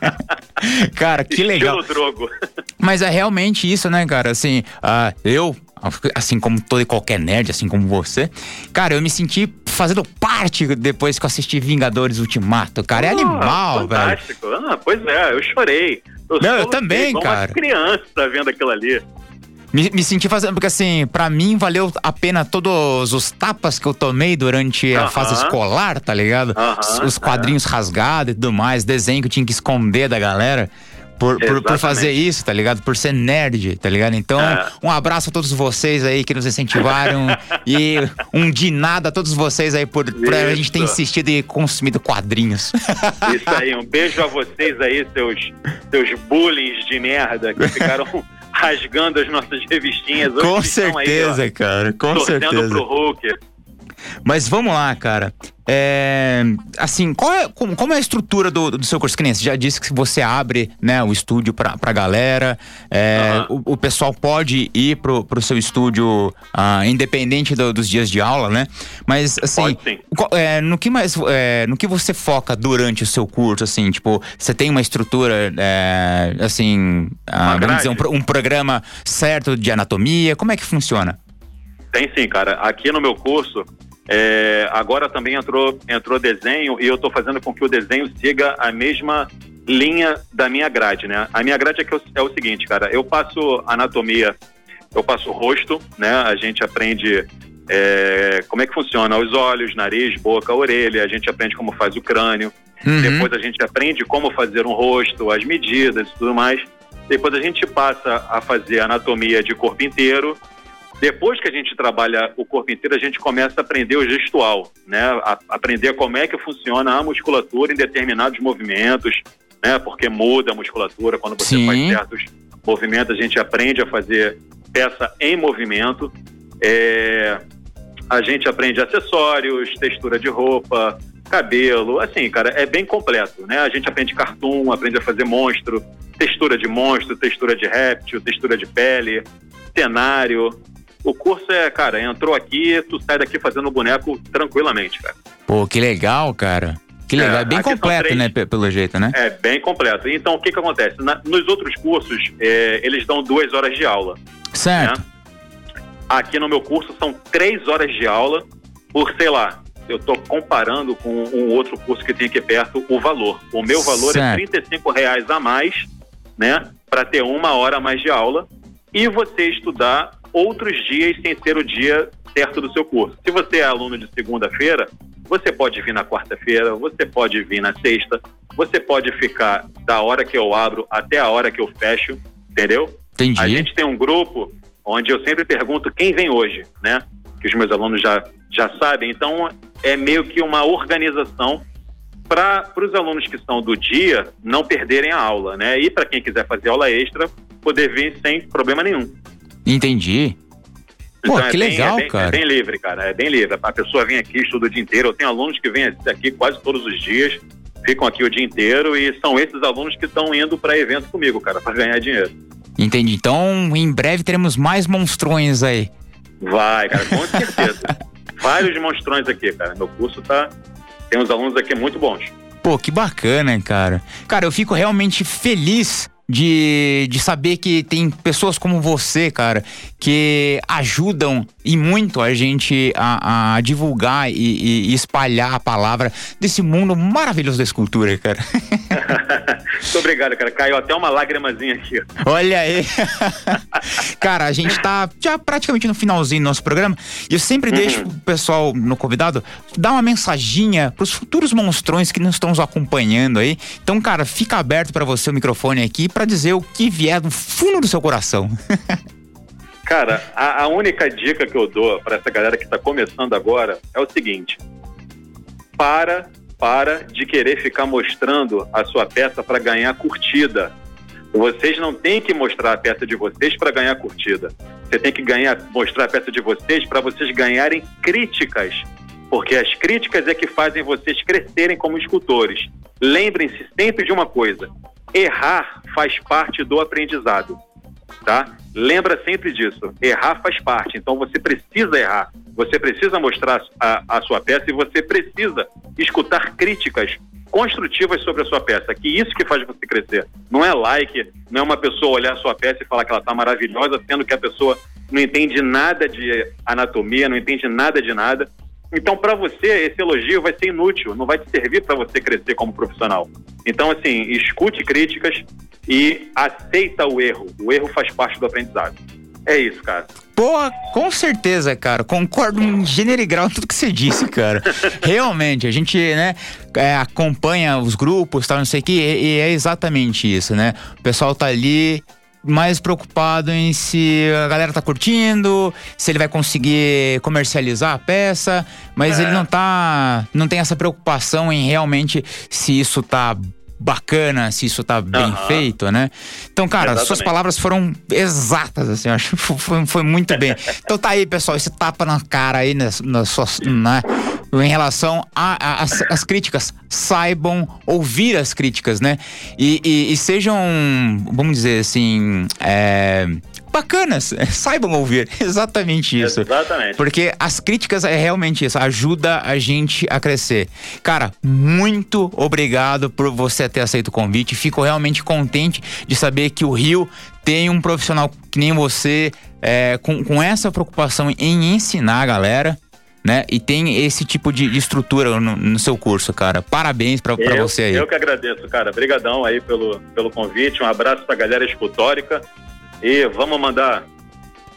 cara, 0.95 1.23
que 1.23 1.43
legal. 1.43 1.81
Drogo. 1.83 2.29
Mas 2.77 3.01
é 3.01 3.09
realmente 3.09 3.71
isso, 3.71 3.89
né, 3.89 4.05
cara? 4.05 4.31
Assim, 4.31 4.63
uh, 4.77 5.17
eu, 5.23 5.55
assim 6.13 6.39
como 6.39 6.61
todo 6.61 6.81
e 6.81 6.85
qualquer 6.85 7.19
nerd, 7.19 7.49
assim 7.49 7.67
como 7.67 7.87
você, 7.87 8.29
cara, 8.71 8.93
eu 8.93 9.01
me 9.01 9.09
senti 9.09 9.51
fazendo 9.65 10.03
parte 10.19 10.67
depois 10.75 11.17
que 11.17 11.25
eu 11.25 11.27
assisti 11.27 11.59
Vingadores 11.59 12.19
Ultimato, 12.19 12.83
cara. 12.83 13.07
É 13.07 13.09
ah, 13.09 13.13
animal, 13.13 13.79
fantástico. 13.79 14.49
velho. 14.49 14.67
Ah, 14.67 14.77
pois 14.77 15.05
é, 15.05 15.33
eu 15.33 15.41
chorei. 15.41 16.03
Eu 16.29 16.39
Não, 16.39 16.57
eu 16.59 16.65
também, 16.67 17.13
cara. 17.19 17.47
Uma 17.47 17.47
criança 17.47 18.29
vendo 18.31 18.49
aquilo 18.49 18.69
ali. 18.69 19.01
Me, 19.73 19.89
me, 19.89 20.03
senti 20.03 20.29
fazendo, 20.29 20.53
porque 20.53 20.67
assim, 20.67 21.07
para 21.11 21.27
mim 21.31 21.57
valeu 21.57 21.91
a 22.03 22.13
pena 22.13 22.45
todos 22.45 23.11
os 23.11 23.31
tapas 23.31 23.79
que 23.79 23.87
eu 23.87 23.93
tomei 23.93 24.35
durante 24.35 24.95
a 24.95 25.07
fase 25.07 25.33
escolar, 25.33 25.99
tá 25.99 26.13
ligado? 26.13 26.53
os, 27.03 27.17
quadrinhos 27.17 27.65
rasgados 27.65 28.33
e 28.33 28.35
tudo 28.35 28.53
mais, 28.53 28.83
desenho 28.83 29.23
que 29.23 29.25
eu 29.25 29.31
tinha 29.31 29.43
que 29.43 29.51
esconder 29.51 30.07
da 30.07 30.19
galera. 30.19 30.69
Por, 31.17 31.39
por, 31.39 31.61
por, 31.61 31.77
fazer 31.77 32.11
isso, 32.11 32.43
tá 32.43 32.51
ligado? 32.51 32.81
Por 32.81 32.97
ser 32.97 33.13
nerd, 33.13 33.77
tá 33.77 33.89
ligado? 33.89 34.13
Então, 34.13 34.41
é. 34.41 34.67
um 34.81 34.91
abraço 34.91 35.29
a 35.29 35.33
todos 35.33 35.51
vocês 35.51 36.03
aí 36.03 36.23
que 36.23 36.33
nos 36.33 36.45
incentivaram 36.45 37.27
e 37.65 37.95
um 38.33 38.51
de 38.51 38.69
nada 38.69 39.09
a 39.09 39.11
todos 39.11 39.33
vocês 39.33 39.73
aí 39.73 39.85
por, 39.85 40.11
por 40.11 40.33
a 40.33 40.53
gente 40.53 40.71
ter 40.71 40.79
insistido 40.79 41.29
e 41.29 41.41
consumido 41.41 41.99
quadrinhos. 41.99 42.73
Isso 43.33 43.49
aí, 43.49 43.73
um 43.73 43.85
beijo 43.85 44.21
a 44.21 44.27
vocês 44.27 44.79
aí, 44.81 45.07
seus, 45.13 45.53
seus 45.89 46.19
bullies 46.27 46.85
de 46.87 46.99
merda 46.99 47.53
que 47.53 47.67
ficaram 47.69 48.05
rasgando 48.63 49.19
as 49.19 49.29
nossas 49.29 49.61
revistinhas. 49.69 50.33
Hoje 50.33 50.41
com 50.41 50.61
certeza, 50.61 51.43
aí, 51.43 51.49
ó, 51.49 51.53
cara, 51.53 51.93
com 51.93 52.19
certeza. 52.21 52.69
pro 52.69 52.83
Hulk. 52.83 53.52
Mas 54.23 54.47
vamos 54.47 54.73
lá, 54.73 54.95
cara. 54.95 55.33
É, 55.65 56.43
assim, 56.77 57.13
qual 57.13 57.31
é, 57.31 57.47
como, 57.47 57.73
como, 57.75 57.93
é 57.93 57.95
a 57.95 57.99
estrutura 57.99 58.51
do, 58.51 58.71
do 58.71 58.85
seu 58.85 58.99
curso? 58.99 59.15
Que 59.15 59.23
nem 59.23 59.33
você 59.33 59.45
já 59.45 59.55
disse 59.55 59.79
que 59.79 59.93
você 59.93 60.21
abre 60.21 60.69
né, 60.81 61.01
o 61.01 61.11
estúdio 61.11 61.53
pra, 61.53 61.77
pra 61.77 61.93
galera. 61.93 62.59
É, 62.91 63.45
uhum. 63.49 63.63
o, 63.65 63.73
o, 63.73 63.77
pessoal 63.77 64.13
pode 64.13 64.69
ir 64.73 64.97
pro, 64.97 65.23
pro 65.23 65.41
seu 65.41 65.57
estúdio 65.57 66.33
uh, 66.53 66.83
independente 66.85 67.55
do, 67.55 67.71
dos 67.71 67.87
dias 67.87 68.09
de 68.09 68.19
aula, 68.19 68.49
né? 68.49 68.67
Mas 69.07 69.39
assim, 69.41 69.77
é, 70.31 70.59
no 70.59 70.77
que 70.77 70.89
mais 70.89 71.15
é, 71.29 71.65
no 71.67 71.77
que 71.77 71.87
você 71.87 72.13
foca 72.13 72.57
durante 72.57 73.03
o 73.03 73.05
seu 73.05 73.25
curso, 73.25 73.63
assim, 73.63 73.89
tipo, 73.89 74.21
você 74.37 74.53
tem 74.53 74.69
uma 74.69 74.81
estrutura 74.81 75.53
é, 75.57 76.35
assim, 76.41 77.07
uh, 77.29 77.59
vamos 77.59 77.77
dizer, 77.77 77.89
um, 77.89 78.15
um 78.15 78.21
programa 78.21 78.83
certo 79.05 79.55
de 79.55 79.71
anatomia? 79.71 80.35
Como 80.35 80.51
é 80.51 80.57
que 80.57 80.63
funciona? 80.65 81.17
Tem 81.93 82.11
sim, 82.17 82.27
cara. 82.27 82.53
Aqui 82.53 82.91
no 82.91 82.99
meu 82.99 83.15
curso, 83.15 83.63
é, 84.07 84.67
agora 84.71 85.07
também 85.07 85.35
entrou, 85.35 85.79
entrou 85.87 86.19
desenho 86.19 86.77
e 86.79 86.87
eu 86.87 86.95
estou 86.95 87.09
fazendo 87.11 87.39
com 87.39 87.53
que 87.53 87.63
o 87.63 87.69
desenho 87.69 88.11
siga 88.17 88.55
a 88.59 88.71
mesma 88.71 89.27
linha 89.67 90.15
da 90.31 90.49
minha 90.49 90.67
grade, 90.67 91.07
né? 91.07 91.27
A 91.33 91.41
minha 91.41 91.57
grade 91.57 91.81
é, 91.81 91.83
que 91.83 91.93
eu, 91.93 92.01
é 92.15 92.21
o 92.21 92.33
seguinte, 92.33 92.65
cara, 92.65 92.89
eu 92.91 93.03
passo 93.03 93.63
anatomia, 93.65 94.35
eu 94.93 95.03
passo 95.03 95.31
rosto, 95.31 95.81
né? 95.97 96.11
A 96.11 96.35
gente 96.35 96.63
aprende 96.63 97.25
é, 97.69 98.43
como 98.49 98.61
é 98.61 98.67
que 98.67 98.73
funciona 98.73 99.17
os 99.17 99.33
olhos, 99.33 99.73
nariz, 99.73 100.19
boca, 100.21 100.53
orelha, 100.53 101.03
a 101.03 101.07
gente 101.07 101.29
aprende 101.29 101.55
como 101.55 101.71
faz 101.73 101.95
o 101.95 102.01
crânio, 102.01 102.51
uhum. 102.85 103.01
depois 103.01 103.31
a 103.31 103.39
gente 103.39 103.63
aprende 103.63 104.03
como 104.03 104.31
fazer 104.31 104.67
um 104.67 104.73
rosto, 104.73 105.31
as 105.31 105.45
medidas 105.45 106.09
e 106.09 106.17
tudo 106.17 106.33
mais. 106.33 106.61
Depois 107.07 107.33
a 107.33 107.41
gente 107.41 107.65
passa 107.65 108.25
a 108.29 108.41
fazer 108.41 108.79
anatomia 108.79 109.41
de 109.41 109.53
corpo 109.55 109.83
inteiro 109.83 110.37
depois 111.03 111.37
que 111.37 111.49
a 111.49 111.51
gente 111.51 111.75
trabalha 111.75 112.31
o 112.37 112.45
corpo 112.45 112.71
inteiro, 112.71 112.95
a 112.95 112.97
gente 112.97 113.19
começa 113.19 113.59
a 113.59 113.61
aprender 113.61 113.97
o 113.97 114.09
gestual, 114.09 114.71
né? 114.87 115.01
A 115.01 115.37
aprender 115.49 115.91
como 115.95 116.15
é 116.15 116.25
que 116.25 116.37
funciona 116.37 116.93
a 116.93 117.03
musculatura 117.03 117.73
em 117.73 117.75
determinados 117.75 118.39
movimentos, 118.39 119.13
né? 119.61 119.77
Porque 119.79 120.07
muda 120.07 120.53
a 120.53 120.55
musculatura 120.55 121.19
quando 121.19 121.37
você 121.37 121.57
Sim. 121.57 121.65
faz 121.65 121.89
certos 121.89 122.25
movimentos, 122.65 123.17
a 123.17 123.21
gente 123.21 123.37
aprende 123.37 123.81
a 123.81 123.85
fazer 123.85 124.37
peça 124.71 125.13
em 125.19 125.35
movimento. 125.35 126.09
É... 126.63 127.37
A 128.09 128.21
gente 128.21 128.47
aprende 128.47 128.79
acessórios, 128.79 129.73
textura 129.73 130.17
de 130.17 130.29
roupa, 130.29 130.97
cabelo, 131.29 131.99
assim, 131.99 132.29
cara, 132.29 132.49
é 132.51 132.65
bem 132.65 132.85
completo, 132.85 133.45
né? 133.45 133.59
A 133.59 133.67
gente 133.67 133.89
aprende 133.89 134.15
cartoon, 134.15 134.71
aprende 134.71 134.99
a 134.99 135.01
fazer 135.01 135.25
monstro, 135.25 135.83
textura 136.17 136.57
de 136.57 136.65
monstro, 136.65 137.17
textura 137.17 137.57
de 137.57 137.67
réptil, 137.67 138.21
textura 138.21 138.55
de 138.55 138.65
pele, 138.65 139.21
cenário, 139.75 140.49
o 141.03 141.13
curso 141.13 141.51
é, 141.51 141.69
cara, 141.69 142.01
entrou 142.01 142.33
aqui, 142.33 142.81
tu 142.89 142.99
sai 143.01 143.17
daqui 143.17 143.37
fazendo 143.39 143.69
boneco 143.69 144.17
tranquilamente, 144.31 145.01
cara. 145.01 145.15
Pô, 145.45 145.67
que 145.67 145.79
legal, 145.79 146.33
cara. 146.33 146.75
Que 147.07 147.17
legal, 147.17 147.37
é, 147.37 147.41
é 147.41 147.45
bem 147.45 147.61
completo, 147.61 148.03
três, 148.03 148.17
né, 148.17 148.29
pelo 148.29 148.71
jeito, 148.71 148.97
né? 148.97 149.11
É, 149.13 149.29
bem 149.29 149.59
completo. 149.59 150.07
Então, 150.07 150.35
o 150.35 150.41
que 150.41 150.51
que 150.51 150.59
acontece? 150.59 150.95
Na, 150.99 151.21
nos 151.25 151.47
outros 151.47 151.75
cursos, 151.75 152.31
é, 152.39 152.79
eles 152.83 153.05
dão 153.05 153.21
duas 153.21 153.53
horas 153.53 153.77
de 153.77 153.85
aula. 153.85 154.15
Certo. 154.53 154.99
Né? 154.99 155.05
Aqui 156.07 156.39
no 156.39 156.47
meu 156.47 156.61
curso 156.61 156.95
são 156.97 157.13
três 157.13 157.67
horas 157.67 157.93
de 157.93 158.07
aula 158.07 158.43
por, 158.91 159.13
sei 159.17 159.29
lá, 159.29 159.61
eu 159.89 159.97
estou 159.97 160.17
comparando 160.27 160.95
com 160.95 161.23
um 161.25 161.49
outro 161.49 161.77
curso 161.79 162.03
que 162.05 162.13
tem 162.13 162.27
aqui 162.27 162.39
perto 162.39 162.85
o 162.87 162.99
valor. 162.99 163.39
O 163.51 163.61
meu 163.61 163.81
valor 163.81 164.09
é 164.11 164.13
certo. 164.13 164.41
é 164.41 164.47
35 164.47 164.91
reais 164.91 165.29
a 165.29 165.39
mais, 165.39 165.85
né, 166.37 166.71
para 166.89 167.03
ter 167.03 167.21
uma 167.21 167.53
hora 167.53 167.77
a 167.77 167.79
mais 167.81 168.01
de 168.01 168.09
aula 168.09 168.47
e 168.93 169.07
você 169.07 169.49
estudar 169.49 170.11
outros 170.33 170.75
dias 170.87 171.15
sem 171.21 171.37
ser 171.41 171.57
o 171.57 171.63
dia 171.63 172.09
certo 172.35 172.59
do 172.59 172.71
seu 172.73 172.83
curso. 172.83 173.17
Se 173.23 173.31
você 173.31 173.59
é 173.59 173.63
aluno 173.63 173.97
de 173.97 174.09
segunda-feira, 174.13 174.87
você 175.25 175.51
pode 175.51 175.81
vir 175.81 175.93
na 175.93 176.03
quarta-feira, 176.03 176.75
você 176.75 177.05
pode 177.05 177.41
vir 177.43 177.61
na 177.61 177.73
sexta, 177.79 178.19
você 178.55 178.79
pode 178.79 179.11
ficar 179.13 179.65
da 179.85 180.01
hora 180.01 180.25
que 180.25 180.37
eu 180.37 180.53
abro 180.53 180.85
até 180.89 181.19
a 181.19 181.29
hora 181.29 181.51
que 181.51 181.61
eu 181.61 181.67
fecho, 181.79 182.19
entendeu? 182.49 182.89
Entendi. 183.13 183.39
A 183.39 183.47
gente 183.47 183.73
tem 183.73 183.85
um 183.85 183.95
grupo 183.95 184.51
onde 184.83 185.11
eu 185.11 185.23
sempre 185.23 185.45
pergunto 185.45 185.91
quem 185.91 186.13
vem 186.13 186.29
hoje, 186.29 186.63
né? 186.81 187.01
Que 187.39 187.47
os 187.47 187.53
meus 187.53 187.71
alunos 187.71 188.01
já, 188.01 188.23
já 188.51 188.69
sabem. 188.77 189.09
Então, 189.09 189.49
é 189.81 189.95
meio 189.95 190.23
que 190.23 190.41
uma 190.41 190.65
organização 190.65 191.61
para 192.27 192.71
os 192.77 192.93
alunos 192.95 193.27
que 193.27 193.37
são 193.39 193.61
do 193.61 193.75
dia 193.75 194.27
não 194.43 194.63
perderem 194.63 195.11
a 195.11 195.19
aula, 195.19 195.55
né? 195.55 195.79
E 195.79 195.89
para 195.89 196.05
quem 196.05 196.21
quiser 196.21 196.47
fazer 196.47 196.69
aula 196.69 196.89
extra, 196.89 197.29
poder 197.61 197.93
vir 197.93 198.17
sem 198.21 198.41
problema 198.41 198.83
nenhum. 198.83 199.11
Entendi. 199.65 200.35
Pô, 201.25 201.39
então, 201.39 201.49
que 201.49 201.55
é 201.55 201.59
bem, 201.59 201.69
legal, 201.69 201.97
é 201.97 202.01
bem, 202.01 202.07
cara. 202.09 202.27
É 202.27 202.31
bem 202.31 202.45
livre, 202.45 202.79
cara. 202.79 203.03
É 203.05 203.13
bem 203.13 203.29
livre. 203.29 203.57
A 203.61 203.71
pessoa 203.71 204.05
vem 204.05 204.17
aqui, 204.17 204.39
estuda 204.39 204.65
o 204.65 204.69
dia 204.69 204.81
inteiro. 204.81 205.09
Eu 205.09 205.13
tenho 205.13 205.29
alunos 205.29 205.57
que 205.59 205.69
vêm 205.69 205.85
aqui 206.05 206.31
quase 206.31 206.61
todos 206.61 206.85
os 206.85 207.01
dias, 207.01 207.39
ficam 207.85 208.05
aqui 208.05 208.23
o 208.23 208.29
dia 208.29 208.43
inteiro 208.43 208.97
e 208.97 209.17
são 209.19 209.39
esses 209.39 209.61
alunos 209.63 209.95
que 209.95 210.05
estão 210.05 210.33
indo 210.35 210.57
para 210.57 210.77
evento 210.77 211.07
comigo, 211.07 211.39
cara, 211.39 211.61
para 211.61 211.73
ganhar 211.73 211.99
dinheiro. 211.99 212.31
Entendi. 212.77 213.13
Então, 213.13 213.71
em 213.75 213.91
breve 213.91 214.23
teremos 214.23 214.57
mais 214.57 214.85
monstrões 214.85 215.63
aí. 215.63 215.89
Vai, 216.41 216.89
cara, 216.89 217.05
com 217.05 217.25
certeza. 217.27 217.81
Vários 218.41 218.81
monstrões 218.81 219.27
aqui, 219.27 219.53
cara. 219.53 219.75
Meu 219.75 219.87
curso 219.87 220.21
tá. 220.21 220.49
Tem 221.09 221.21
uns 221.21 221.29
alunos 221.29 221.55
aqui 221.55 221.73
muito 221.73 221.97
bons. 221.97 222.25
Pô, 222.61 222.77
que 222.77 222.91
bacana, 222.91 223.61
cara. 223.61 224.01
Cara, 224.27 224.45
eu 224.45 224.51
fico 224.51 224.73
realmente 224.73 225.23
feliz 225.23 226.09
de, 226.33 227.07
de 227.11 227.19
saber 227.19 227.57
que 227.57 227.83
tem 227.83 228.09
pessoas 228.09 228.57
como 228.57 228.81
você, 228.81 229.29
cara, 229.29 229.63
que 229.99 230.59
ajudam 230.67 231.47
e 231.63 231.77
muito 231.77 232.19
a 232.19 232.33
gente 232.33 232.91
a, 232.95 233.55
a 233.55 233.61
divulgar 233.61 234.31
e, 234.31 234.33
e, 234.89 234.93
espalhar 234.93 235.53
a 235.53 235.59
palavra 235.59 236.11
desse 236.39 236.61
mundo 236.61 236.95
maravilhoso 236.95 237.59
da 237.59 237.63
escultura, 237.63 238.17
cara. 238.17 238.39
Muito 239.83 239.99
obrigado, 239.99 240.35
cara. 240.35 240.49
Caiu 240.51 240.77
até 240.77 240.93
uma 240.95 241.09
lágrimazinha 241.09 241.75
aqui. 241.75 242.01
Olha 242.25 242.59
aí. 242.59 242.85
cara, 244.19 244.45
a 244.45 244.51
gente 244.51 244.79
tá 244.81 245.09
já 245.19 245.37
praticamente 245.37 245.87
no 245.87 245.93
finalzinho 245.93 246.41
do 246.41 246.45
nosso 246.45 246.63
programa 246.63 246.97
e 247.29 247.33
eu 247.33 247.39
sempre 247.39 247.69
uhum. 247.69 247.75
deixo 247.75 248.01
o 248.01 248.13
pessoal 248.21 248.73
no 248.73 248.95
convidado 248.95 249.43
dar 249.77 249.91
uma 249.91 250.01
mensaginha 250.01 250.91
pros 250.95 251.11
futuros 251.11 251.53
monstrões 251.53 252.11
que 252.11 252.19
nos 252.19 252.35
estão 252.35 252.49
nos 252.49 252.59
acompanhando 252.59 253.39
aí. 253.39 253.57
Então, 253.83 254.01
cara, 254.01 254.25
fica 254.25 254.57
aberto 254.57 254.91
para 254.91 255.05
você 255.05 255.29
o 255.29 255.33
microfone 255.33 255.83
aqui 255.83 256.09
para 256.23 256.25
dizer 256.25 256.53
o 256.53 256.61
que 256.61 256.89
vier 256.89 257.19
do 257.19 257.29
fundo 257.29 257.81
do 257.81 257.87
seu 257.87 258.01
coração. 258.01 258.49
Cara, 259.83 260.23
a, 260.33 260.63
a, 260.63 260.67
única 260.69 261.09
dica 261.09 261.45
que 261.45 261.57
eu 261.57 261.67
dou 261.67 261.99
para 261.99 262.15
essa 262.15 262.29
galera 262.29 262.55
que 262.55 262.63
está 262.63 262.77
começando 262.77 263.33
agora 263.33 263.77
é 263.93 263.99
o 263.99 264.09
seguinte: 264.09 264.57
para 265.77 266.29
para 266.57 267.03
de 267.03 267.25
querer 267.25 267.61
ficar 267.61 267.85
mostrando 267.85 268.65
a 268.71 268.85
sua 268.85 269.05
peça 269.05 269.43
para 269.43 269.59
ganhar 269.59 269.93
curtida. 269.95 270.71
Vocês 271.33 271.77
não 271.77 271.93
têm 271.93 272.21
que 272.21 272.33
mostrar 272.33 272.71
a 272.71 272.77
peça 272.77 273.05
de 273.05 273.17
vocês 273.17 273.57
para 273.57 273.71
ganhar 273.71 273.95
curtida. 273.95 274.49
Você 274.85 274.97
tem 274.97 275.11
que 275.11 275.21
ganhar, 275.21 275.59
mostrar 275.71 276.05
a 276.05 276.07
peça 276.07 276.31
de 276.31 276.39
vocês 276.39 276.87
para 276.87 277.01
vocês 277.01 277.29
ganharem 277.31 277.83
críticas, 278.01 278.73
porque 279.29 279.57
as 279.57 279.73
críticas 279.73 280.25
é 280.25 280.33
que 280.33 280.47
fazem 280.47 280.83
vocês 280.83 281.21
crescerem 281.23 281.75
como 281.75 281.97
escultores. 281.97 282.69
Lembrem-se 283.01 283.65
sempre 283.77 284.05
de 284.05 284.13
uma 284.13 284.25
coisa: 284.25 284.69
errar 285.13 285.81
faz 285.93 286.19
parte 286.19 286.63
do 286.63 286.79
aprendizado, 286.79 287.57
tá? 288.25 288.57
Lembra 288.75 289.21
sempre 289.23 289.53
disso. 289.53 289.93
Errar 290.01 290.41
faz 290.41 290.59
parte. 290.61 290.97
Então 290.97 291.17
você 291.17 291.39
precisa 291.39 291.97
errar. 291.97 292.31
Você 292.55 292.79
precisa 292.79 293.19
mostrar 293.19 293.61
a, 293.79 294.03
a 294.07 294.21
sua 294.21 294.41
peça 294.41 294.65
e 294.67 294.73
você 294.73 295.01
precisa 295.01 295.67
escutar 295.97 296.55
críticas 296.55 297.17
construtivas 297.51 298.23
sobre 298.23 298.41
a 298.41 298.45
sua 298.45 298.59
peça, 298.59 298.95
que 298.95 299.07
isso 299.07 299.29
que 299.35 299.45
faz 299.45 299.63
você 299.63 299.85
crescer. 299.85 300.27
Não 300.49 300.65
é 300.65 300.73
like, 300.73 301.31
não 301.51 301.61
é 301.61 301.63
uma 301.63 301.77
pessoa 301.77 302.13
olhar 302.13 302.33
a 302.33 302.37
sua 302.37 302.55
peça 302.55 302.81
e 302.81 302.85
falar 302.85 303.05
que 303.05 303.11
ela 303.11 303.19
está 303.19 303.31
maravilhosa, 303.31 304.01
sendo 304.07 304.25
que 304.25 304.33
a 304.33 304.39
pessoa 304.39 304.75
não 305.11 305.21
entende 305.21 305.61
nada 305.61 306.09
de 306.09 306.51
anatomia, 306.65 307.29
não 307.29 307.37
entende 307.37 307.67
nada 307.67 308.01
de 308.01 308.11
nada. 308.11 308.49
Então, 308.93 309.17
para 309.17 309.35
você, 309.35 309.87
esse 309.91 309.99
elogio 309.99 310.41
vai 310.41 310.53
ser 310.53 310.69
inútil, 310.69 311.15
não 311.15 311.25
vai 311.25 311.39
te 311.39 311.49
servir 311.49 311.81
para 311.81 311.95
você 311.95 312.21
crescer 312.21 312.53
como 312.53 312.71
profissional. 312.71 313.27
Então, 313.65 313.91
assim, 313.91 314.21
escute 314.29 314.83
críticas 314.83 315.43
e 315.87 316.29
aceita 316.35 317.07
o 317.07 317.19
erro. 317.19 317.47
O 317.59 317.73
erro 317.73 317.87
faz 317.87 318.13
parte 318.13 318.39
do 318.39 318.45
aprendizado. 318.45 318.95
É 319.45 319.57
isso, 319.57 319.81
cara. 319.81 320.05
Porra, 320.35 320.71
com 320.93 321.11
certeza, 321.11 321.75
cara. 321.75 322.03
Concordo 322.03 322.61
em 322.61 322.85
gênero 322.85 323.21
e 323.21 323.25
grau 323.25 323.49
tudo 323.49 323.67
que 323.67 323.75
você 323.75 323.91
disse, 323.91 324.27
cara. 324.27 324.63
Realmente, 325.03 325.67
a 325.67 325.71
gente, 325.71 325.97
né, 325.97 326.35
é, 326.75 326.95
acompanha 326.95 327.77
os 327.77 327.95
grupos, 327.95 328.47
tal, 328.47 328.59
não 328.59 328.65
sei 328.65 328.79
o 328.79 328.83
que, 328.83 328.93
e, 328.93 329.25
e 329.25 329.39
é 329.39 329.49
exatamente 329.49 330.33
isso, 330.33 330.55
né? 330.55 330.73
O 330.97 331.03
pessoal 331.03 331.35
tá 331.35 331.47
ali 331.47 332.01
mais 332.43 332.79
preocupado 332.79 333.51
em 333.51 333.71
se 333.71 334.29
a 334.45 334.47
galera 334.47 334.73
tá 334.73 334.81
curtindo, 334.81 335.73
se 335.97 336.11
ele 336.11 336.19
vai 336.19 336.27
conseguir 336.27 337.19
comercializar 337.21 337.93
a 337.93 337.99
peça, 337.99 338.65
mas 338.95 339.19
é. 339.19 339.23
ele 339.23 339.31
não 339.31 339.45
tá. 339.45 340.27
não 340.33 340.47
tem 340.47 340.59
essa 340.59 340.75
preocupação 340.75 341.51
em 341.51 341.67
realmente 341.67 342.23
se 342.49 342.79
isso 342.79 343.01
tá 343.01 343.35
bacana, 343.83 344.49
se 344.51 344.65
isso 344.65 344.83
tá 344.83 345.01
bem 345.01 345.25
uhum. 345.25 345.47
feito, 345.47 345.91
né? 345.91 346.09
Então, 346.51 346.67
cara, 346.67 346.91
Exatamente. 346.91 347.07
suas 347.07 347.21
palavras 347.21 347.59
foram 347.59 347.93
exatas, 348.09 348.87
assim, 348.89 349.09
eu 349.09 349.15
acho 349.15 349.31
que 349.31 349.35
foi, 349.35 349.85
foi 349.85 350.03
muito 350.03 350.37
bem. 350.37 350.55
então 350.83 350.97
tá 350.97 351.09
aí, 351.09 351.25
pessoal, 351.25 351.57
esse 351.57 351.69
tapa 351.69 352.05
na 352.05 352.19
cara 352.21 352.59
aí 352.59 352.73
nas, 352.73 353.01
nas 353.01 353.29
suas, 353.29 353.59
né? 353.59 354.01
em 354.53 354.69
relação 354.69 355.25
às 355.35 356.23
críticas. 356.23 356.73
Saibam 356.87 357.67
ouvir 357.87 358.37
as 358.37 358.53
críticas, 358.53 359.01
né? 359.01 359.17
E, 359.57 359.81
e, 359.83 360.13
e 360.13 360.17
sejam, 360.17 360.55
vamos 361.31 361.57
dizer 361.57 361.79
assim, 361.79 362.47
é, 362.59 363.27
bacanas, 363.73 364.33
saibam 364.51 364.91
ouvir. 364.93 365.27
Exatamente 365.41 366.21
isso. 366.21 366.41
Exatamente. 366.41 366.95
Porque 366.95 367.33
as 367.39 367.59
críticas 367.59 368.03
é 368.03 368.15
realmente 368.15 368.63
isso, 368.63 368.77
ajuda 368.77 369.41
a 369.43 369.57
gente 369.57 370.05
a 370.09 370.19
crescer. 370.19 370.69
Cara, 371.01 371.31
muito 371.43 372.31
obrigado 372.37 373.09
por 373.09 373.31
você 373.31 373.67
ter 373.67 373.81
aceito 373.81 374.09
o 374.09 374.11
convite. 374.11 374.55
Fico 374.55 374.81
realmente 374.81 375.23
contente 375.23 375.81
de 376.07 376.15
saber 376.15 376.51
que 376.51 376.63
o 376.63 376.71
Rio 376.71 377.09
tem 377.43 377.69
um 377.69 377.81
profissional 377.81 378.31
que 378.51 378.59
nem 378.59 378.71
você, 378.71 379.31
é, 379.61 379.99
com, 380.01 380.23
com 380.23 380.41
essa 380.41 380.71
preocupação 380.71 381.33
em 381.37 381.75
ensinar 381.75 382.21
a 382.21 382.25
galera 382.25 382.77
né? 383.25 383.45
E 383.49 383.57
tem 383.57 384.03
esse 384.05 384.25
tipo 384.25 384.51
de, 384.51 384.69
de 384.69 384.77
estrutura 384.77 385.39
no, 385.39 385.55
no, 385.55 385.79
seu 385.79 385.97
curso, 385.97 386.33
cara. 386.33 386.61
Parabéns 386.61 387.21
para 387.21 387.35
você 387.55 387.83
aí. 387.83 387.95
Eu 387.95 388.05
que 388.05 388.13
agradeço, 388.13 388.67
cara. 388.67 388.91
Obrigadão 388.91 389.45
aí 389.45 389.61
pelo, 389.61 390.01
pelo 390.13 390.29
convite. 390.29 390.83
Um 390.83 390.85
abraço 390.85 391.23
pra 391.23 391.33
galera 391.33 391.63
escultórica 391.63 392.41
e 393.03 393.27
vamos 393.27 393.59
mandar, 393.59 394.07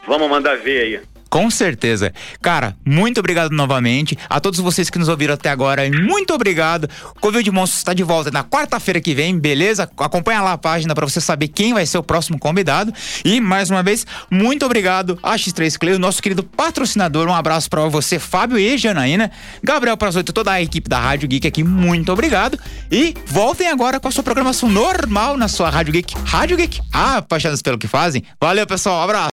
vamos 0.07 0.29
mandar 0.29 0.57
ver 0.59 0.83
aí. 0.83 1.16
Com 1.29 1.51
certeza. 1.51 2.13
Cara, 2.41 2.77
muito 2.85 3.19
obrigado 3.19 3.51
novamente. 3.51 4.17
A 4.29 4.41
todos 4.41 4.61
vocês 4.61 4.89
que 4.89 4.99
nos 4.99 5.09
ouviram 5.09 5.35
até 5.35 5.51
agora, 5.51 5.83
muito 5.91 6.33
obrigado. 6.33 6.89
O 7.17 7.21
Covil 7.21 7.43
de 7.43 7.51
Monstros 7.51 7.79
está 7.79 7.93
de 7.93 8.03
volta 8.03 8.31
na 8.31 8.45
quarta-feira 8.45 9.01
que 9.01 9.15
vem, 9.15 9.39
beleza? 9.39 9.91
Acompanha 9.99 10.41
lá 10.41 10.53
a 10.53 10.59
página 10.59 10.95
para 10.95 11.07
você 11.07 11.21
saber 11.21 11.49
quem 11.49 11.75
vai 11.75 11.85
ser 11.85 11.99
o 11.99 12.03
próximo 12.03 12.39
convidado. 12.39 12.93
E, 13.25 13.41
mais 13.41 13.71
uma 13.71 13.83
vez, 13.83 14.07
muito 14.31 14.65
obrigado 14.65 15.19
a 15.23 15.35
X3 15.35 15.77
Clay, 15.79 15.99
nosso 15.99 16.23
querido 16.23 16.43
patrocinador. 16.43 17.29
Um 17.29 17.35
abraço 17.35 17.69
para 17.69 17.87
você, 17.89 18.19
Fábio 18.19 18.59
e 18.59 18.79
Janaína. 18.79 19.31
Gabriel 19.63 19.97
Prazoito, 19.97 20.33
toda 20.33 20.53
a 20.53 20.63
equipe 20.63 20.89
da 20.89 20.99
Rádio 20.99 21.29
Geek 21.29 21.47
aqui, 21.47 21.65
muito 21.65 22.13
obrigado. 22.13 22.59
E 22.91 23.15
voltem 23.27 23.69
agora 23.69 23.99
com 23.99 24.09
a 24.09 24.11
sua 24.11 24.23
programação 24.23 24.69
normal 24.69 25.37
na 25.37 25.49
sua 25.49 25.71
Rádio 25.71 25.93
Geek. 25.93 26.15
Rádio 26.25 26.57
Geek, 26.57 26.81
ah, 26.93 27.17
apaixonados 27.19 27.63
pelo 27.63 27.79
que 27.79 27.89
fazem. 27.89 28.23
Valeu, 28.41 28.67
pessoal. 28.67 29.01
Um 29.01 29.03
abraço. 29.03 29.25